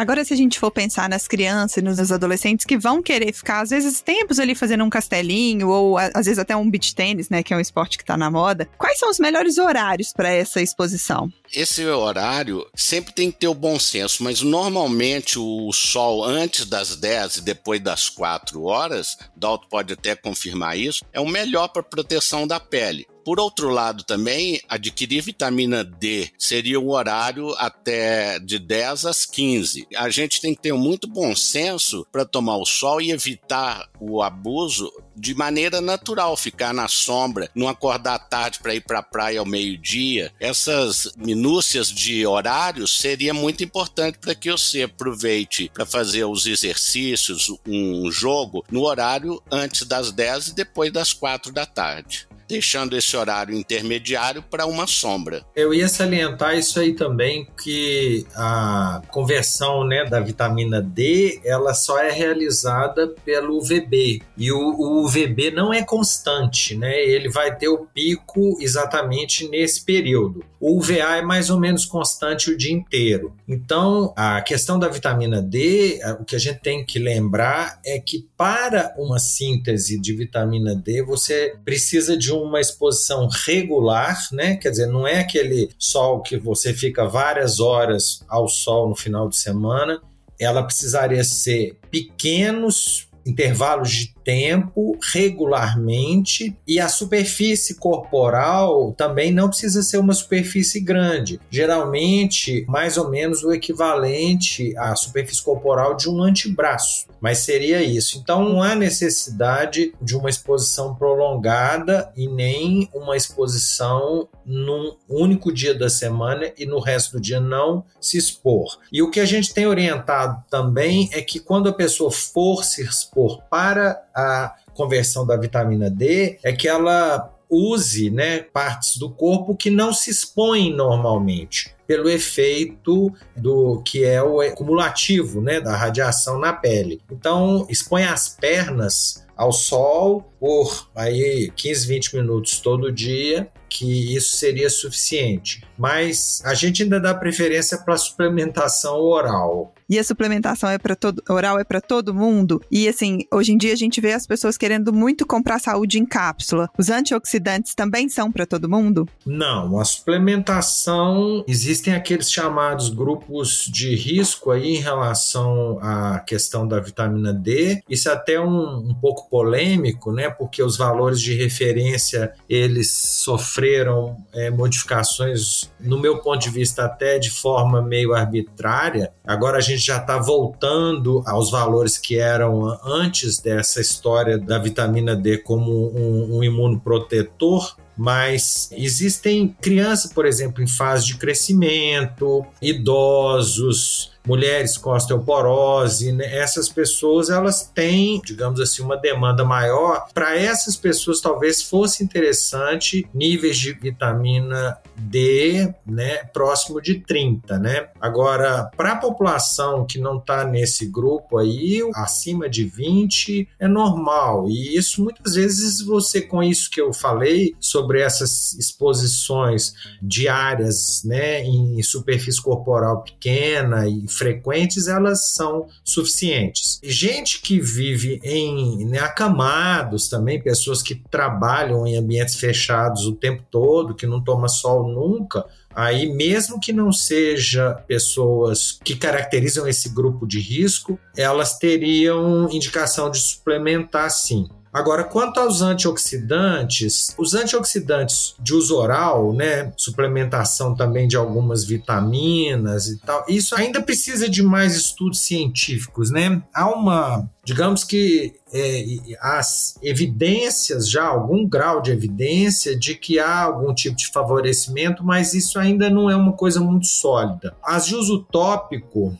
Agora, 0.01 0.25
se 0.25 0.33
a 0.33 0.37
gente 0.37 0.59
for 0.59 0.71
pensar 0.71 1.11
nas 1.11 1.29
crianças 1.29 1.77
e 1.77 1.83
nos 1.83 2.11
adolescentes 2.11 2.65
que 2.65 2.79
vão 2.79 3.03
querer 3.03 3.35
ficar, 3.35 3.61
às 3.61 3.69
vezes, 3.69 4.01
tempos 4.01 4.39
ali 4.39 4.55
fazendo 4.55 4.83
um 4.83 4.89
castelinho, 4.89 5.69
ou 5.69 5.99
às 5.99 6.25
vezes 6.25 6.39
até 6.39 6.57
um 6.57 6.71
beach 6.71 6.95
tênis, 6.95 7.29
né, 7.29 7.43
que 7.43 7.53
é 7.53 7.57
um 7.57 7.61
esporte 7.61 7.99
que 7.99 8.03
está 8.03 8.17
na 8.17 8.31
moda, 8.31 8.67
quais 8.79 8.99
são 8.99 9.11
os 9.11 9.19
melhores 9.19 9.59
horários 9.59 10.11
para 10.13 10.31
essa 10.31 10.63
exposição? 10.63 11.31
Esse 11.53 11.85
horário 11.85 12.67
sempre 12.75 13.13
tem 13.13 13.31
que 13.31 13.41
ter 13.41 13.49
o 13.49 13.55
bom 13.55 13.79
senso, 13.79 14.25
mas 14.25 14.41
normalmente 14.41 15.39
o 15.39 15.71
sol 15.73 16.25
antes 16.25 16.65
das 16.65 16.97
10 16.97 17.37
e 17.37 17.41
depois 17.43 17.81
das 17.81 18.09
4 18.09 18.63
horas, 18.63 19.19
Dalton 19.37 19.67
pode 19.69 19.93
até 19.93 20.17
confirmar 20.17 20.79
isso, 20.79 21.05
é 21.13 21.21
o 21.21 21.29
melhor 21.29 21.69
para 21.69 21.83
proteção 21.83 22.47
da 22.47 22.59
pele. 22.59 23.07
Por 23.25 23.39
outro 23.39 23.69
lado, 23.69 24.05
também, 24.05 24.61
adquirir 24.69 25.23
vitamina 25.23 25.85
D 25.85 26.31
seria 26.39 26.81
um 26.81 26.91
horário 26.91 27.55
até 27.59 28.39
de 28.39 28.59
10 28.59 29.07
às 29.07 29.27
15. 29.27 29.87
A 29.97 30.09
gente 30.11 30.41
tem 30.41 30.55
que 30.55 30.63
ter 30.63 30.73
muito 30.73 31.07
bom 31.07 31.35
senso 31.35 32.07
para 32.11 32.25
tomar 32.25 32.57
o 32.57 32.67
sol 32.67 33.01
e 33.01 33.11
evitar 33.11 33.89
o 34.01 34.23
abuso 34.23 34.91
de 35.15 35.35
maneira 35.35 35.81
natural, 35.81 36.37
ficar 36.37 36.73
na 36.73 36.89
sombra, 36.89 37.51
não 37.55 37.69
acordar 37.69 38.19
tarde 38.19 38.59
para 38.61 38.75
ir 38.75 38.81
para 38.81 39.01
a 39.01 39.03
praia 39.03 39.41
ao 39.41 39.47
meio-dia. 39.47 40.33
Essas 40.41 41.13
minúcias 41.17 41.89
de 41.89 42.27
horários 42.27 42.99
seria 42.99 43.35
muito 43.35 43.63
importante 43.63 44.19
para 44.19 44.35
que 44.35 44.51
você 44.51 44.85
aproveite 44.85 45.71
para 45.75 45.85
fazer 45.85 46.25
os 46.25 46.47
exercícios, 46.47 47.53
um 47.67 48.11
jogo, 48.11 48.65
no 48.71 48.83
horário 48.85 49.43
antes 49.51 49.87
das 49.87 50.11
10 50.11 50.49
e 50.49 50.55
depois 50.55 50.91
das 50.91 51.13
4 51.13 51.53
da 51.53 51.67
tarde 51.67 52.30
deixando 52.51 52.97
esse 52.97 53.17
horário 53.17 53.55
intermediário 53.55 54.43
para 54.43 54.67
uma 54.67 54.87
sombra. 54.87 55.45
Eu 55.55 55.73
ia 55.73 55.89
salientar 55.89 56.59
isso 56.59 56.81
aí 56.81 56.95
também, 56.95 57.47
que 57.63 58.27
a 58.35 59.01
conversão 59.09 59.85
né, 59.85 60.05
da 60.05 60.21
vitamina 60.21 60.83
D 60.83 61.41
ela 61.45 61.73
só 61.73 61.99
é 61.99 62.11
realizada 62.11 63.09
pelo 63.25 63.59
UVB. 63.59 64.23
E 64.37 64.51
o, 64.51 64.59
o 64.59 65.05
UVB 65.05 65.51
não 65.51 65.73
é 65.73 65.83
constante, 65.83 66.77
né? 66.77 67.01
ele 67.01 67.29
vai 67.29 67.57
ter 67.57 67.69
o 67.69 67.87
pico 67.87 68.57
exatamente 68.61 69.49
nesse 69.49 69.85
período. 69.85 70.45
O 70.59 70.79
UVA 70.79 71.17
é 71.17 71.23
mais 71.23 71.49
ou 71.49 71.59
menos 71.59 71.85
constante 71.85 72.51
o 72.51 72.57
dia 72.57 72.73
inteiro. 72.73 73.35
Então, 73.49 74.13
a 74.17 74.43
questão 74.43 74.79
da 74.79 74.89
vitamina 74.89 75.41
D, 75.41 76.01
o 76.21 76.25
que 76.25 76.37
a 76.37 76.39
gente 76.39 76.61
tem 76.61 76.85
que 76.85 76.99
lembrar 76.99 77.81
é 77.85 77.99
que 77.99 78.29
para 78.37 78.95
uma 78.99 79.19
síntese 79.19 79.99
de 79.99 80.15
vitamina 80.15 80.75
D, 80.75 81.03
você 81.03 81.55
precisa 81.65 82.17
de 82.17 82.33
uma 82.43 82.61
exposição 82.61 83.29
regular, 83.47 84.17
né? 84.33 84.57
Quer 84.57 84.71
dizer, 84.71 84.87
não 84.87 85.07
é 85.07 85.21
aquele 85.21 85.71
sol 85.79 86.23
que 86.23 86.37
você 86.37 86.73
fica 86.73 87.07
várias 87.07 87.61
horas 87.61 88.25
ao 88.29 88.49
sol 88.49 88.89
no 88.89 88.97
final 88.97 89.29
de 89.29 89.37
semana. 89.37 90.01
Ela 90.39 90.63
precisaria 90.63 91.23
ser 91.25 91.79
pequenos 91.91 93.09
intervalos 93.27 93.91
de 93.91 94.15
tempo 94.25 94.99
regularmente 95.13 96.57
e 96.67 96.79
a 96.79 96.89
superfície 96.89 97.77
corporal 97.77 98.93
também 98.93 99.33
não 99.33 99.49
precisa 99.49 99.83
ser 99.83 99.99
uma 99.99 100.15
superfície 100.15 100.81
grande. 100.81 101.41
Geralmente, 101.51 102.65
mais 102.69 102.97
ou 102.97 103.11
menos 103.11 103.43
o 103.43 103.53
equivalente 103.53 104.77
à 104.77 104.95
superfície 104.95 105.43
corporal 105.43 105.97
de 105.97 106.09
um 106.09 106.23
antebraço, 106.23 107.07
mas 107.21 107.39
seria 107.39 107.83
isso. 107.83 108.19
Então, 108.19 108.49
não 108.49 108.63
há 108.63 108.75
necessidade 108.75 109.93
de 110.01 110.17
uma 110.17 110.31
exposição 110.31 110.95
prolongada 110.95 112.13
e 112.17 112.29
nem 112.29 112.89
uma 112.95 113.17
exposição 113.17 114.29
num 114.45 114.97
único 115.09 115.53
dia 115.53 115.75
da 115.75 115.89
semana 115.89 116.53
e 116.59 116.67
no 116.67 116.81
resto 116.81 117.13
do 117.13 117.21
dia 117.21 117.41
não 117.41 117.85
se 118.01 118.19
expor. 118.19 118.79
E 118.93 119.03
o 119.03 119.11
que 119.11 119.21
a 119.21 119.25
gente 119.25 119.55
tem 119.55 119.67
orientado 119.67 120.43
também 120.51 121.09
é 121.13 121.23
que 121.23 121.39
quando 121.39 121.69
a 121.69 121.73
pessoa 121.73 122.11
for 122.11 122.65
se 122.65 122.83
expor 122.83 123.43
para 123.51 124.03
a 124.15 124.55
conversão 124.75 125.27
da 125.27 125.37
vitamina 125.37 125.91
D 125.91 126.39
é 126.43 126.53
que 126.53 126.69
ela 126.69 127.33
use 127.51 128.11
né, 128.11 128.41
partes 128.41 128.97
do 128.97 129.11
corpo 129.11 129.57
que 129.57 129.71
não 129.71 129.93
se 129.93 130.11
expõem 130.11 130.73
normalmente 130.75 131.75
pelo 131.87 132.09
efeito 132.09 133.13
do 133.37 133.83
que 133.83 134.05
é 134.05 134.23
o 134.23 134.39
cumulativo 134.55 135.41
né, 135.41 135.61
da 135.61 135.75
radiação 135.75 136.39
na 136.39 136.53
pele. 136.53 137.03
Então, 137.11 137.67
expõe 137.69 138.05
as 138.05 138.29
pernas 138.29 139.27
ao 139.37 139.51
sol 139.51 140.33
por 140.39 140.89
aí 140.95 141.51
15, 141.57 141.89
20 141.89 142.17
minutos 142.17 142.61
todo 142.61 142.93
dia 142.93 143.51
que 143.71 144.15
isso 144.17 144.37
seria 144.37 144.69
suficiente. 144.69 145.63
Mas 145.79 146.43
a 146.45 146.53
gente 146.53 146.83
ainda 146.83 147.01
dá 147.01 147.15
preferência 147.15 147.79
para 147.79 147.95
a 147.95 147.99
suplementação 147.99 148.97
oral. 148.97 149.73
E 149.89 149.99
a 149.99 150.05
suplementação 150.05 150.71
é 150.71 150.79
para 150.79 150.95
todo 150.95 151.23
oral 151.29 151.59
é 151.59 151.65
para 151.65 151.81
todo 151.81 152.15
mundo. 152.15 152.63
E 152.71 152.89
assim, 152.89 153.21
hoje 153.33 153.53
em 153.53 153.57
dia 153.57 153.73
a 153.73 153.77
gente 153.77 154.01
vê 154.01 154.13
as 154.13 154.27
pessoas 154.27 154.57
querendo 154.57 154.93
muito 154.93 155.27
comprar 155.27 155.59
saúde 155.59 155.99
em 155.99 156.07
cápsula. 156.07 156.69
Os 156.79 156.91
antioxidantes 156.91 157.75
também 157.75 158.09
são 158.09 158.31
para 158.31 158.47
todo 158.47 158.69
mundo? 158.69 159.09
Não, 159.27 159.81
a 159.81 159.85
suplementação 159.85 161.45
existem 161.49 161.95
aqueles 161.95 162.31
chamados 162.31 162.89
grupos 162.89 163.69
de 163.73 163.97
risco 163.97 164.51
aí 164.51 164.77
em 164.77 164.81
relação 164.81 165.79
à 165.83 166.21
questão 166.21 166.69
da 166.69 166.79
vitamina 166.79 167.33
D. 167.33 167.83
Isso 167.89 168.09
é 168.09 168.13
até 168.13 168.41
um, 168.41 168.91
um 168.91 168.95
pouco 168.95 169.29
polêmico, 169.29 170.13
né? 170.13 170.31
Porque 170.31 170.63
os 170.63 170.77
valores 170.77 171.21
de 171.21 171.35
referência 171.35 172.33
eles 172.49 172.93
sofreram 172.93 173.60
sofreram 173.61 174.17
é, 174.33 174.51
modificações, 174.51 175.71
no 175.79 175.99
meu 175.99 176.19
ponto 176.19 176.41
de 176.41 176.51
vista, 176.51 176.85
até 176.85 177.19
de 177.19 177.31
forma 177.31 177.83
meio 177.83 178.15
arbitrária. 178.15 179.13
Agora 179.25 179.59
a 179.59 179.61
gente 179.61 179.85
já 179.85 179.99
está 179.99 180.19
voltando 180.19 181.23
aos 181.27 181.51
valores 181.51 181.99
que 181.99 182.19
eram 182.19 182.79
antes 182.83 183.39
dessa 183.39 183.81
história 183.81 184.39
da 184.39 184.59
vitamina 184.59 185.15
D 185.15 185.39
como 185.39 185.93
um, 185.95 186.39
um 186.39 186.45
imunoprotetor 186.45 187.77
mas 187.97 188.71
existem 188.73 189.55
crianças, 189.61 190.11
por 190.11 190.25
exemplo, 190.25 190.63
em 190.63 190.67
fase 190.67 191.05
de 191.05 191.19
crescimento, 191.19 192.47
idosos, 192.63 194.13
mulheres 194.27 194.77
com 194.77 194.91
osteoporose, 194.91 196.13
né? 196.13 196.37
essas 196.37 196.69
pessoas 196.69 197.31
elas 197.31 197.71
têm, 197.75 198.21
digamos 198.25 198.61
assim, 198.61 198.83
uma 198.83 198.97
demanda 198.97 199.45
maior. 199.45 200.07
Para 200.13 200.37
essas 200.37 200.77
pessoas 200.77 201.21
talvez 201.21 201.63
fosse 201.63 202.05
interessante 202.05 203.09
níveis 203.15 203.59
de 203.59 203.73
vitamina 203.73 204.79
D, 204.97 205.73
né, 205.87 206.25
próximo 206.33 206.81
de 206.81 207.01
30, 207.01 207.59
né? 207.59 207.89
Agora, 208.01 208.71
para 208.77 208.93
a 208.93 208.97
população 208.97 209.87
que 209.87 209.99
não 209.99 210.19
está 210.19 210.45
nesse 210.45 210.87
grupo 210.87 211.39
aí, 211.39 211.81
acima 211.95 212.49
de 212.49 212.65
20 212.65 213.49
é 213.59 213.67
normal. 213.67 214.49
E 214.49 214.77
isso 214.77 215.03
muitas 215.03 215.35
vezes 215.35 215.81
você 215.81 216.21
com 216.21 216.43
isso 216.43 216.71
que 216.71 216.81
eu 216.81 216.93
falei 216.93 217.55
sobre 217.59 218.01
essas 218.01 218.53
exposições 218.55 219.75
diárias, 220.03 221.03
né, 221.05 221.43
em 221.43 221.83
superfície 221.83 222.43
corporal 222.43 223.03
pequena 223.03 223.89
e 223.89 224.07
frequentes, 224.11 224.89
elas 224.89 225.33
são 225.33 225.67
suficientes. 225.85 226.81
Gente 226.83 227.41
que 227.41 227.61
vive 227.61 228.21
em 228.23 228.85
né, 228.87 228.99
acamados 228.99 230.09
também, 230.09 230.43
pessoas 230.43 230.83
que 230.83 230.95
trabalham 230.95 231.87
em 231.87 231.97
ambientes 231.97 232.37
fechados 232.37 233.07
o 233.07 233.15
tempo 233.15 233.43
todo, 233.51 233.95
que 233.95 234.07
não 234.07 234.23
toma 234.23 234.49
sol 234.49 234.89
nunca, 234.89 235.45
aí 235.75 236.13
mesmo 236.13 236.61
que 236.61 236.73
não 236.73 236.93
seja 236.93 237.75
pessoas 237.87 238.79
que 238.85 238.97
caracterizam 238.97 239.67
esse 239.67 239.89
grupo 239.89 240.27
de 240.27 240.41
risco, 240.41 240.99
elas 241.17 241.59
teriam 241.59 242.49
indicação 242.51 243.11
de 243.11 243.19
suplementar 243.19 244.11
sim. 244.11 244.49
Agora, 244.73 245.03
quanto 245.03 245.41
aos 245.41 245.63
antioxidantes, 245.63 247.15
os 247.19 247.35
antioxidantes 247.35 248.35
de 248.39 248.55
uso 248.55 248.77
oral, 248.77 249.33
né, 249.33 249.73
suplementação 249.77 250.77
também 250.77 251.09
de 251.09 251.17
algumas 251.17 251.65
vitaminas 251.65 252.87
e 252.87 252.99
tal, 252.99 253.25
isso 253.29 253.57
ainda 253.57 253.83
precisa 253.83 254.29
de 254.29 254.43
mais 254.43 254.77
estudos 254.77 255.21
científicos, 255.21 256.11
né? 256.11 256.41
Há 256.55 256.71
uma, 256.71 257.29
digamos 257.45 257.83
que 257.83 258.35
é, 258.53 258.85
as 259.21 259.77
evidências, 259.83 260.89
já 260.89 261.05
algum 261.05 261.49
grau 261.49 261.83
de 261.83 261.91
evidência 261.91 262.79
de 262.79 262.95
que 262.95 263.19
há 263.19 263.43
algum 263.43 263.75
tipo 263.75 263.97
de 263.97 264.09
favorecimento, 264.13 265.05
mas 265.05 265.35
isso 265.35 265.59
ainda 265.59 265.91
não 265.91 266.09
é 266.09 266.15
uma 266.15 266.33
coisa 266.33 266.61
muito 266.61 266.87
sólida. 266.87 267.57
As 267.65 267.87
de 267.87 267.97
uso 267.97 268.25
tópico, 268.31 269.19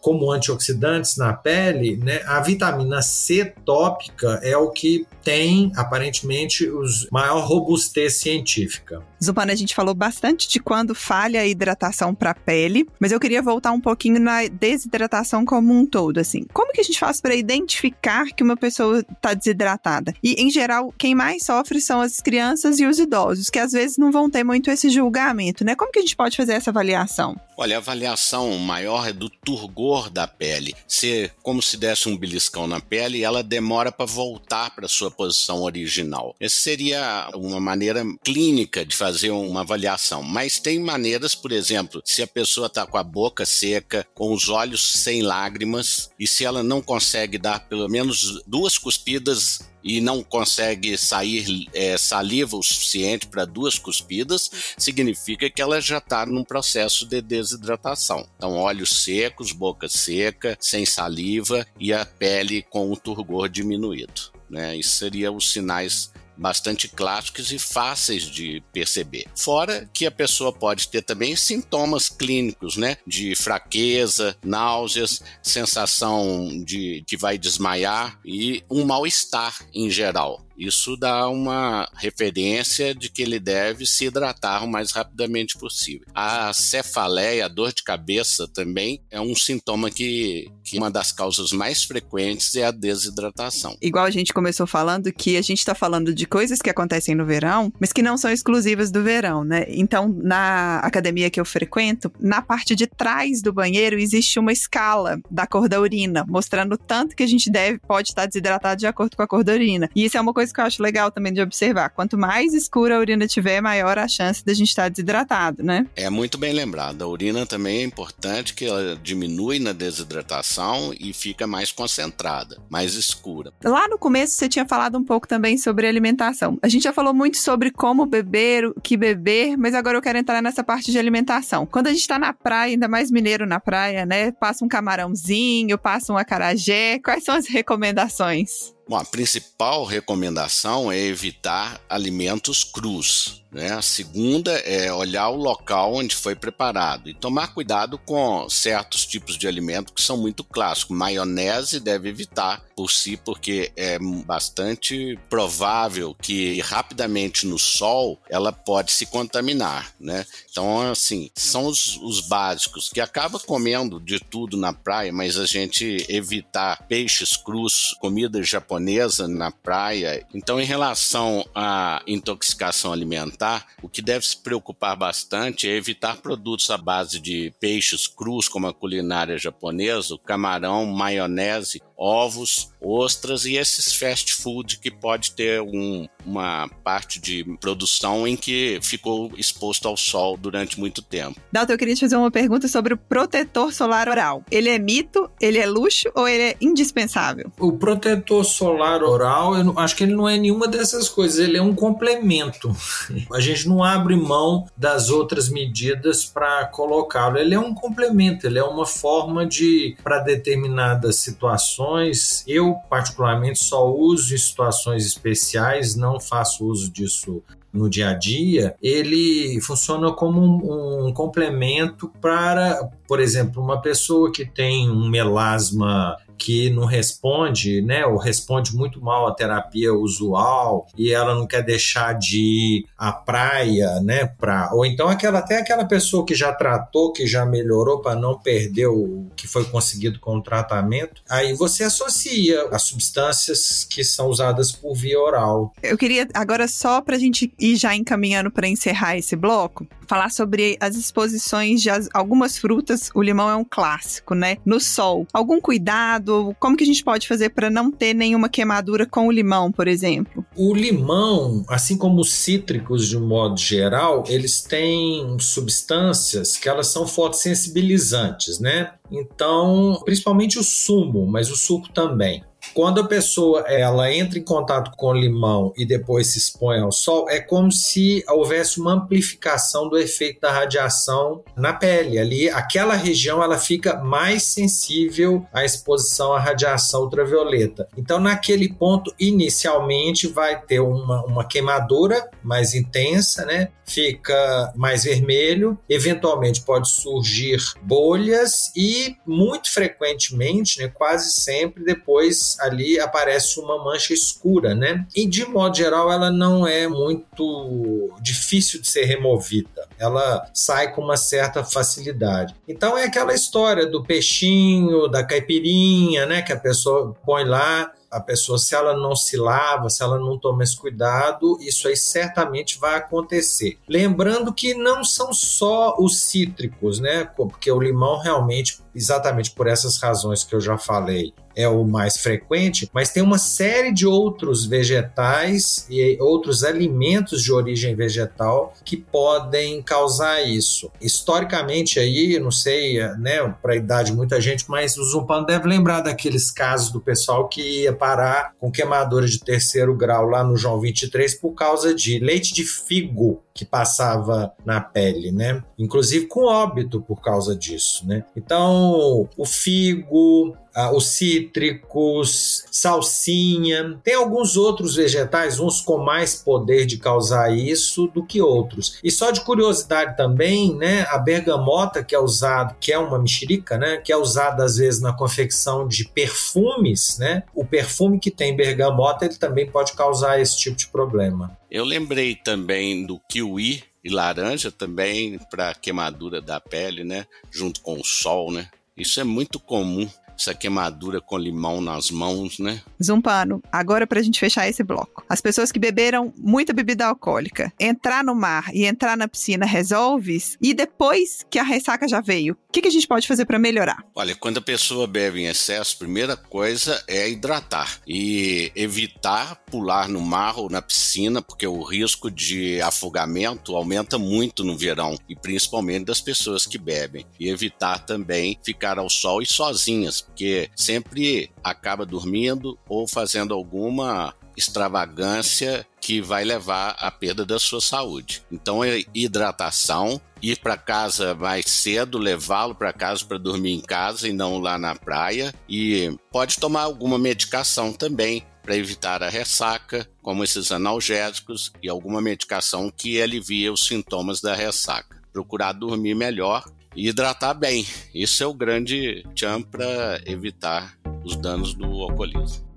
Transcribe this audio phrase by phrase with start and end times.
[0.00, 7.06] como antioxidantes na pele, né, a vitamina C tópica é o que tem, aparentemente, os
[7.10, 9.02] maior robustez científica.
[9.22, 13.20] Zupana, a gente falou bastante de quando falha a hidratação para a pele, mas eu
[13.20, 16.46] queria voltar um pouquinho na desidratação como um todo, assim.
[16.54, 20.14] Como que a gente faz para identificar que uma pessoa está desidratada?
[20.22, 23.98] E, em geral, quem mais sofre são as crianças e os idosos, que às vezes
[23.98, 25.74] não vão ter muito esse julgamento, né?
[25.74, 27.38] Como que a gente pode fazer essa avaliação?
[27.62, 30.74] Olha, a avaliação maior é do turgor da pele.
[30.88, 35.60] Se, como se desse um beliscão na pele, ela demora para voltar para sua posição
[35.60, 36.34] original.
[36.40, 40.22] Essa seria uma maneira clínica de fazer uma avaliação.
[40.22, 44.48] Mas tem maneiras, por exemplo, se a pessoa está com a boca seca, com os
[44.48, 50.22] olhos sem lágrimas, e se ela não consegue dar pelo menos duas cuspidas e não
[50.22, 56.44] consegue sair é, saliva o suficiente para duas cuspidas, significa que ela já está num
[56.44, 58.26] processo de desidratação.
[58.36, 64.32] Então, olhos secos, boca seca, sem saliva e a pele com o turgor diminuído.
[64.48, 64.76] Né?
[64.76, 69.26] Isso seriam os sinais bastante clássicos e fáceis de perceber.
[69.36, 72.96] Fora que a pessoa pode ter também sintomas clínicos, né?
[73.06, 80.44] De fraqueza, náuseas, sensação de que vai desmaiar e um mal-estar em geral.
[80.60, 86.06] Isso dá uma referência de que ele deve se hidratar o mais rapidamente possível.
[86.14, 91.50] A cefaleia, a dor de cabeça também é um sintoma que, que uma das causas
[91.52, 93.74] mais frequentes é a desidratação.
[93.80, 97.24] Igual a gente começou falando que a gente está falando de coisas que acontecem no
[97.24, 99.64] verão, mas que não são exclusivas do verão, né?
[99.68, 105.18] Então, na academia que eu frequento, na parte de trás do banheiro existe uma escala
[105.30, 109.16] da cor da urina, mostrando tanto que a gente deve pode estar desidratado de acordo
[109.16, 109.88] com a cor da urina.
[109.96, 111.90] E isso é uma coisa coisa que eu acho legal também de observar.
[111.90, 115.86] Quanto mais escura a urina tiver, maior a chance da gente estar desidratado, né?
[115.96, 117.02] É muito bem lembrado.
[117.02, 122.94] A urina também é importante que ela diminui na desidratação e fica mais concentrada, mais
[122.94, 123.52] escura.
[123.64, 126.58] Lá no começo você tinha falado um pouco também sobre alimentação.
[126.62, 130.18] A gente já falou muito sobre como beber, o que beber, mas agora eu quero
[130.18, 131.66] entrar nessa parte de alimentação.
[131.66, 134.32] Quando a gente tá na praia, ainda mais mineiro na praia, né?
[134.32, 136.98] Passa um camarãozinho, passa um acarajé.
[136.98, 138.74] Quais são as recomendações?
[138.90, 143.39] Bom, a principal recomendação é evitar alimentos crus.
[143.50, 143.72] Né?
[143.72, 149.36] A segunda é olhar o local onde foi preparado e tomar cuidado com certos tipos
[149.36, 150.96] de alimento que são muito clássicos.
[150.96, 158.92] Maionese deve evitar por si, porque é bastante provável que rapidamente no sol ela pode
[158.92, 159.92] se contaminar.
[159.98, 160.24] Né?
[160.50, 165.46] Então, assim, são os, os básicos que acaba comendo de tudo na praia, mas a
[165.46, 170.24] gente evitar peixes crus, comida japonesa na praia.
[170.32, 173.39] Então, em relação à intoxicação alimentar,
[173.82, 178.66] o que deve se preocupar bastante é evitar produtos à base de peixes crus, como
[178.66, 185.60] a culinária japonesa, o camarão, maionese, ovos, ostras e esses fast food que pode ter
[185.60, 191.38] um, uma parte de produção em que ficou exposto ao sol durante muito tempo.
[191.52, 194.42] Dalton, eu queria te fazer uma pergunta sobre o protetor solar oral.
[194.50, 197.52] Ele é mito, ele é luxo ou ele é indispensável?
[197.58, 201.62] O protetor solar oral, eu acho que ele não é nenhuma dessas coisas, ele é
[201.62, 202.74] um complemento.
[203.32, 207.38] A gente não abre mão das outras medidas para colocá-lo.
[207.38, 212.44] Ele é um complemento, ele é uma forma de, para determinadas situações, situações.
[212.46, 218.74] Eu, particularmente, só uso em situações especiais, não faço uso disso no dia a dia,
[218.82, 226.16] ele funciona como um, um, complemento para, por exemplo, uma pessoa que tem um melasma
[226.40, 231.62] que não responde, né, ou responde muito mal à terapia usual e ela não quer
[231.62, 236.50] deixar de ir à praia, né, para ou então aquela até aquela pessoa que já
[236.52, 241.52] tratou, que já melhorou para não perder o que foi conseguido com o tratamento, aí
[241.52, 245.74] você associa as substâncias que são usadas por via oral.
[245.82, 250.30] Eu queria agora só para a gente ir já encaminhando para encerrar esse bloco, falar
[250.32, 253.10] sobre as exposições de algumas frutas.
[253.14, 254.56] O limão é um clássico, né?
[254.66, 259.06] No sol, algum cuidado como que a gente pode fazer para não ter nenhuma queimadura
[259.06, 260.44] com o limão, por exemplo?
[260.56, 266.88] O limão, assim como os cítricos de um modo geral, eles têm substâncias que elas
[266.88, 268.94] são fotossensibilizantes, né?
[269.12, 272.42] Então, principalmente o sumo, mas o suco também.
[272.74, 277.28] Quando a pessoa ela entra em contato com limão e depois se expõe ao sol,
[277.28, 282.18] é como se houvesse uma amplificação do efeito da radiação na pele.
[282.18, 287.88] Ali, aquela região ela fica mais sensível à exposição à radiação ultravioleta.
[287.96, 293.68] Então, naquele ponto, inicialmente vai ter uma, uma queimadura mais intensa, né?
[293.84, 302.98] Fica mais vermelho, eventualmente pode surgir bolhas e muito frequentemente, né, quase sempre depois ali
[302.98, 305.06] aparece uma mancha escura, né?
[305.14, 309.88] E de modo geral ela não é muito difícil de ser removida.
[309.98, 312.54] Ela sai com uma certa facilidade.
[312.66, 318.20] Então é aquela história do peixinho, da caipirinha, né, que a pessoa põe lá a
[318.20, 322.78] pessoa, se ela não se lava, se ela não toma esse cuidado, isso aí certamente
[322.78, 323.78] vai acontecer.
[323.88, 327.24] Lembrando que não são só os cítricos, né?
[327.24, 332.16] Porque o limão realmente, exatamente por essas razões que eu já falei, é o mais
[332.16, 338.96] frequente, mas tem uma série de outros vegetais e outros alimentos de origem vegetal que
[338.96, 340.90] podem causar isso.
[341.00, 345.68] Historicamente aí, não sei, né, para a idade de muita gente, mas o Zumpano deve
[345.68, 350.56] lembrar daqueles casos do pessoal que ia parar com queimadura de terceiro grau lá no
[350.56, 355.62] João 23 por causa de leite de figo que passava na pele, né?
[355.78, 358.24] Inclusive com óbito por causa disso, né?
[358.34, 363.98] Então, o figo, ah, os cítricos, salsinha.
[364.02, 368.98] Tem alguns outros vegetais, uns com mais poder de causar isso do que outros.
[369.04, 373.76] E só de curiosidade também, né, a bergamota que é usado, que é uma mexerica,
[373.76, 377.42] né, que é usada às vezes na confecção de perfumes, né?
[377.54, 381.58] O perfume que tem bergamota, ele também pode causar esse tipo de problema.
[381.70, 387.98] Eu lembrei também do kiwi e laranja também para queimadura da pele, né, junto com
[387.98, 388.70] o sol, né?
[388.96, 390.08] Isso é muito comum
[390.40, 392.80] essa queimadura com limão nas mãos, né?
[393.02, 395.22] Zumpano, agora para a gente fechar esse bloco.
[395.28, 400.30] As pessoas que beberam muita bebida alcoólica, entrar no mar e entrar na piscina resolve?
[400.60, 403.58] E depois que a ressaca já veio, o que, que a gente pode fazer para
[403.58, 404.04] melhorar?
[404.14, 410.08] Olha, quando a pessoa bebe em excesso, a primeira coisa é hidratar e evitar pular
[410.08, 415.34] no mar ou na piscina, porque o risco de afogamento aumenta muito no verão e
[415.34, 417.26] principalmente das pessoas que bebem.
[417.38, 424.34] E evitar também ficar ao sol e sozinhas, porque sempre acaba dormindo ou fazendo alguma
[424.56, 428.42] extravagância que vai levar à perda da sua saúde.
[428.50, 434.28] Então, é hidratação, ir para casa mais cedo, levá-lo para casa para dormir em casa
[434.28, 435.54] e não lá na praia.
[435.68, 442.20] E pode tomar alguma medicação também para evitar a ressaca, como esses analgésicos e alguma
[442.20, 445.20] medicação que alivia os sintomas da ressaca.
[445.32, 447.86] Procurar dormir melhor e hidratar bem.
[448.14, 452.70] Isso é o grande tchan para evitar os danos do alcoolismo.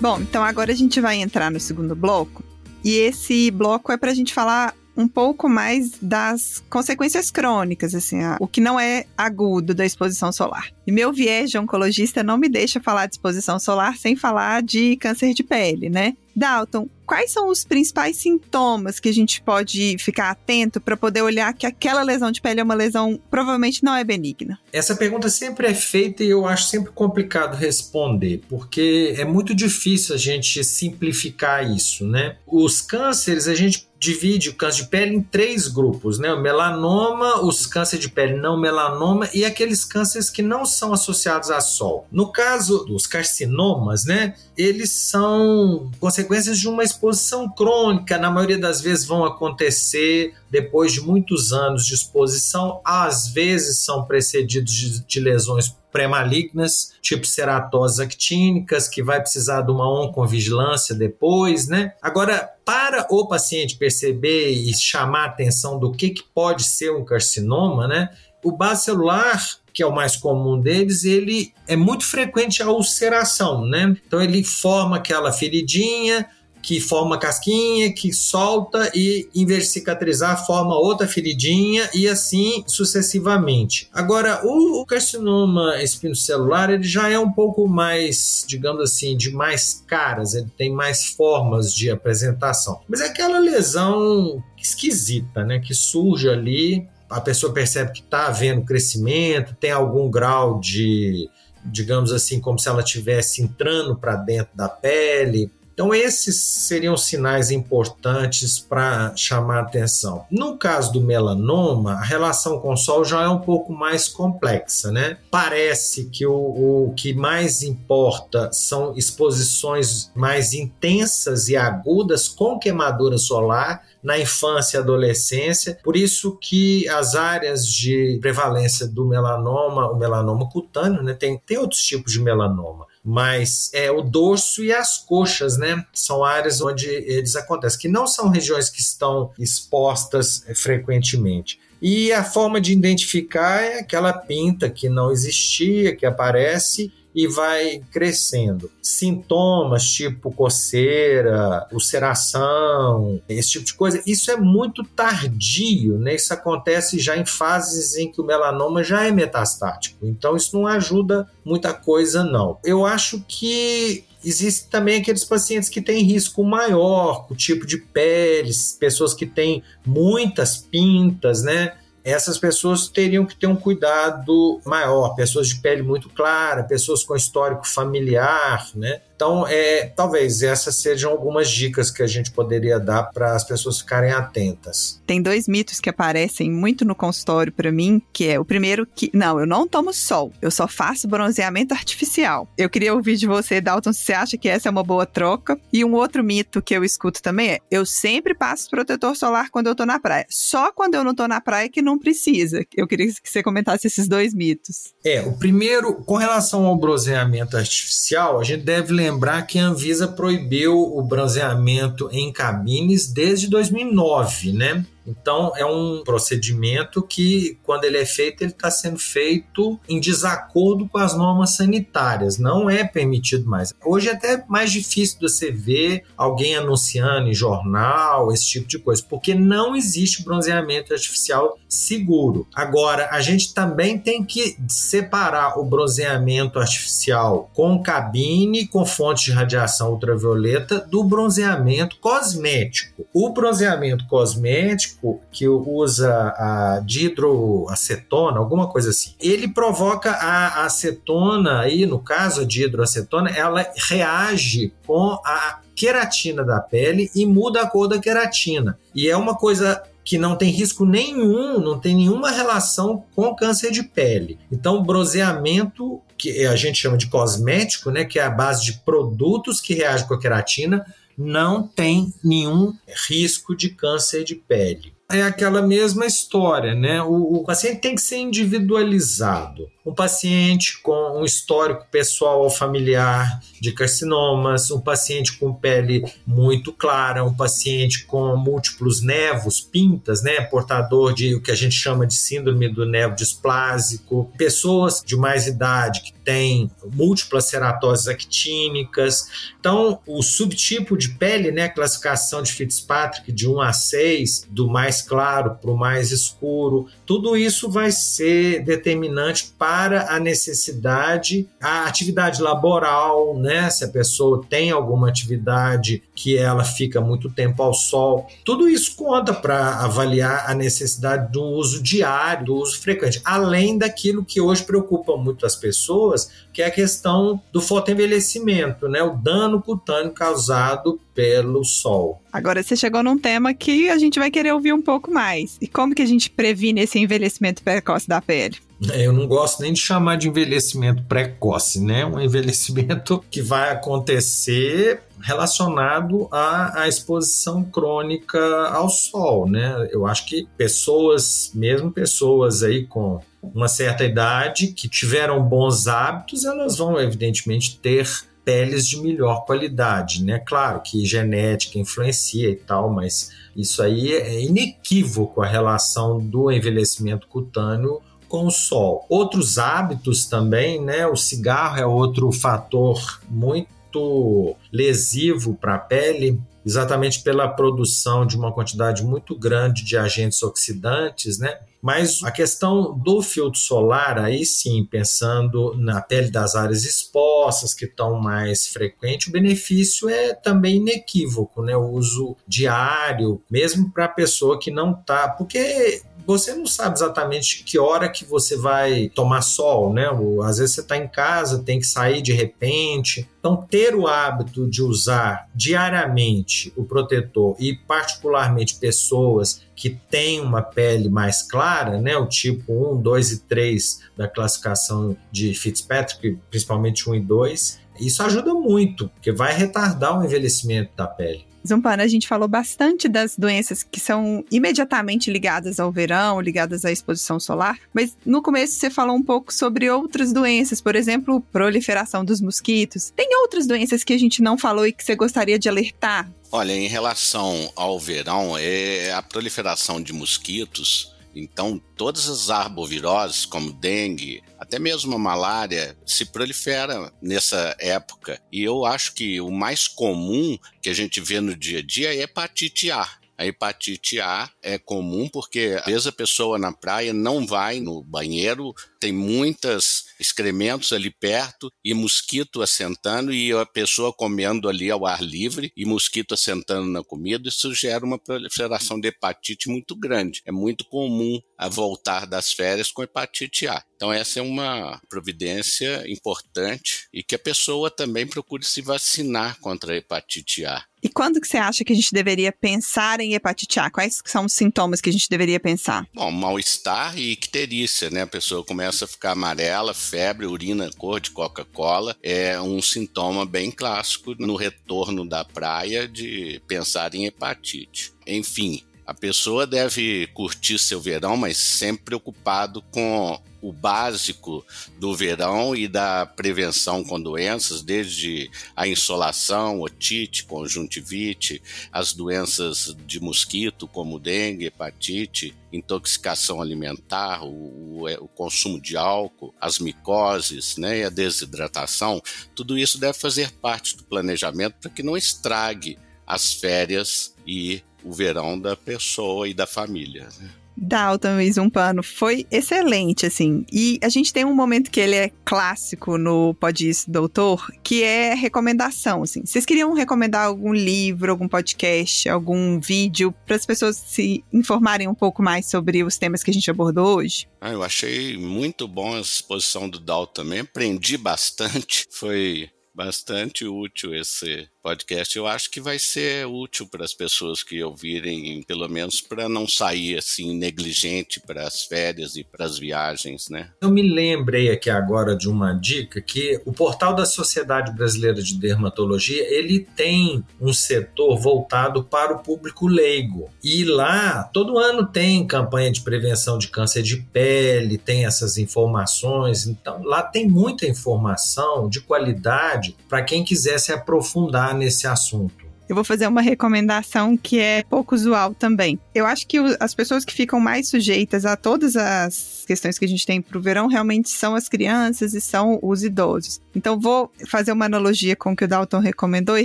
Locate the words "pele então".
104.68-105.94, 263.82-264.82